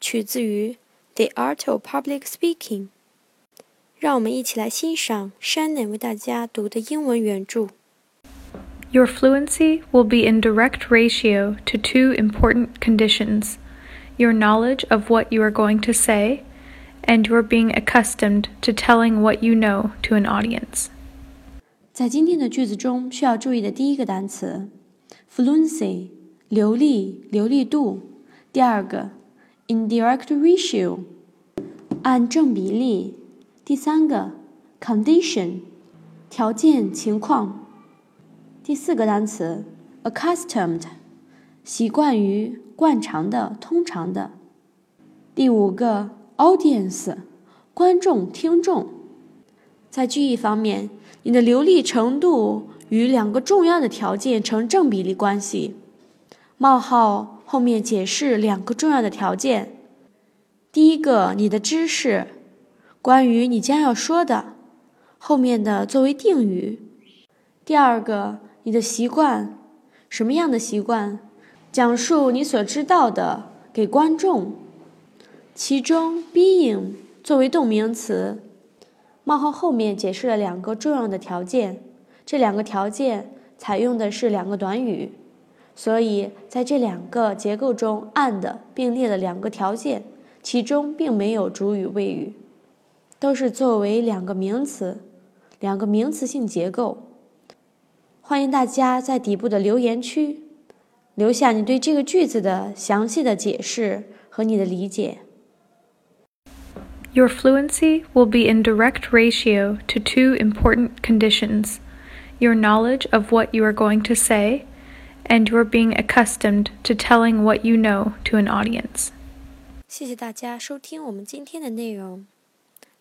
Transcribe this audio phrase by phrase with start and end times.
[0.00, 0.72] 取自于《
[1.14, 2.82] The Art of Public Speaking》。
[3.98, 7.68] 让我们一起来欣赏 Shannon 为大家读的英文原着。
[8.92, 13.56] Your fluency will be in direct ratio to two important conditions
[14.16, 16.44] your knowledge of what you are going to say,
[17.02, 20.86] and your being accustomed to telling what you know to an audience.
[21.92, 24.68] 在今天的句子中，需要注意的第一个单词，
[25.34, 26.08] fluency，
[26.48, 28.00] 流利、流利度；
[28.55, 29.09] 第二个
[29.67, 30.99] ，indirect ratio，
[32.03, 33.15] 按正比例；
[33.65, 34.31] 第三个
[34.79, 35.59] ，condition，
[36.29, 37.49] 条件、情况；
[38.63, 39.65] 第四个单词
[40.05, 40.83] ，accustomed，
[41.65, 44.29] 习惯于、惯常的、通常的；
[45.35, 47.17] 第五个，audience，
[47.73, 48.87] 观众、听众。
[49.89, 50.89] 在句意方面。
[51.23, 55.75] 你的流利程度与两个重要的条件成正比例关系。
[56.57, 59.77] 冒号后面解释两个重要的条件：
[60.71, 62.27] 第一个，你的知识，
[63.01, 64.53] 关于你将要说的，
[65.17, 66.79] 后面的作为定语；
[67.63, 69.57] 第二个，你的习惯，
[70.09, 71.19] 什么样的习惯？
[71.71, 74.53] 讲述你所知道的给观众。
[75.53, 76.93] 其中，being
[77.23, 78.41] 作为动名词。
[79.23, 81.81] 冒号后面解释了两个重要的条件，
[82.25, 85.11] 这两个条件采用的是两个短语，
[85.74, 90.02] 所以在这两个结构中，and 并列了两个条件，
[90.42, 92.34] 其中并没有主语谓语，
[93.18, 94.98] 都是作为两个名词，
[95.58, 97.06] 两个名词性结构。
[98.20, 100.40] 欢迎大家在底部的留言区
[101.14, 105.18] 留下你对这个句子的详细的解释和你的理解。
[107.12, 111.78] Your fluency will be in direct ratio to two important conditions
[112.38, 114.64] your knowledge of what you are going to say,
[115.25, 119.11] and your being accustomed to telling what you know to an audience.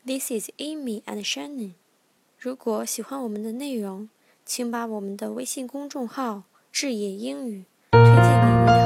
[0.07, 1.73] This is Amy and Shannon。
[2.39, 4.09] 如果喜欢我们的内容，
[4.45, 8.84] 请把我们的微信公众号“智野英语”推荐给你的。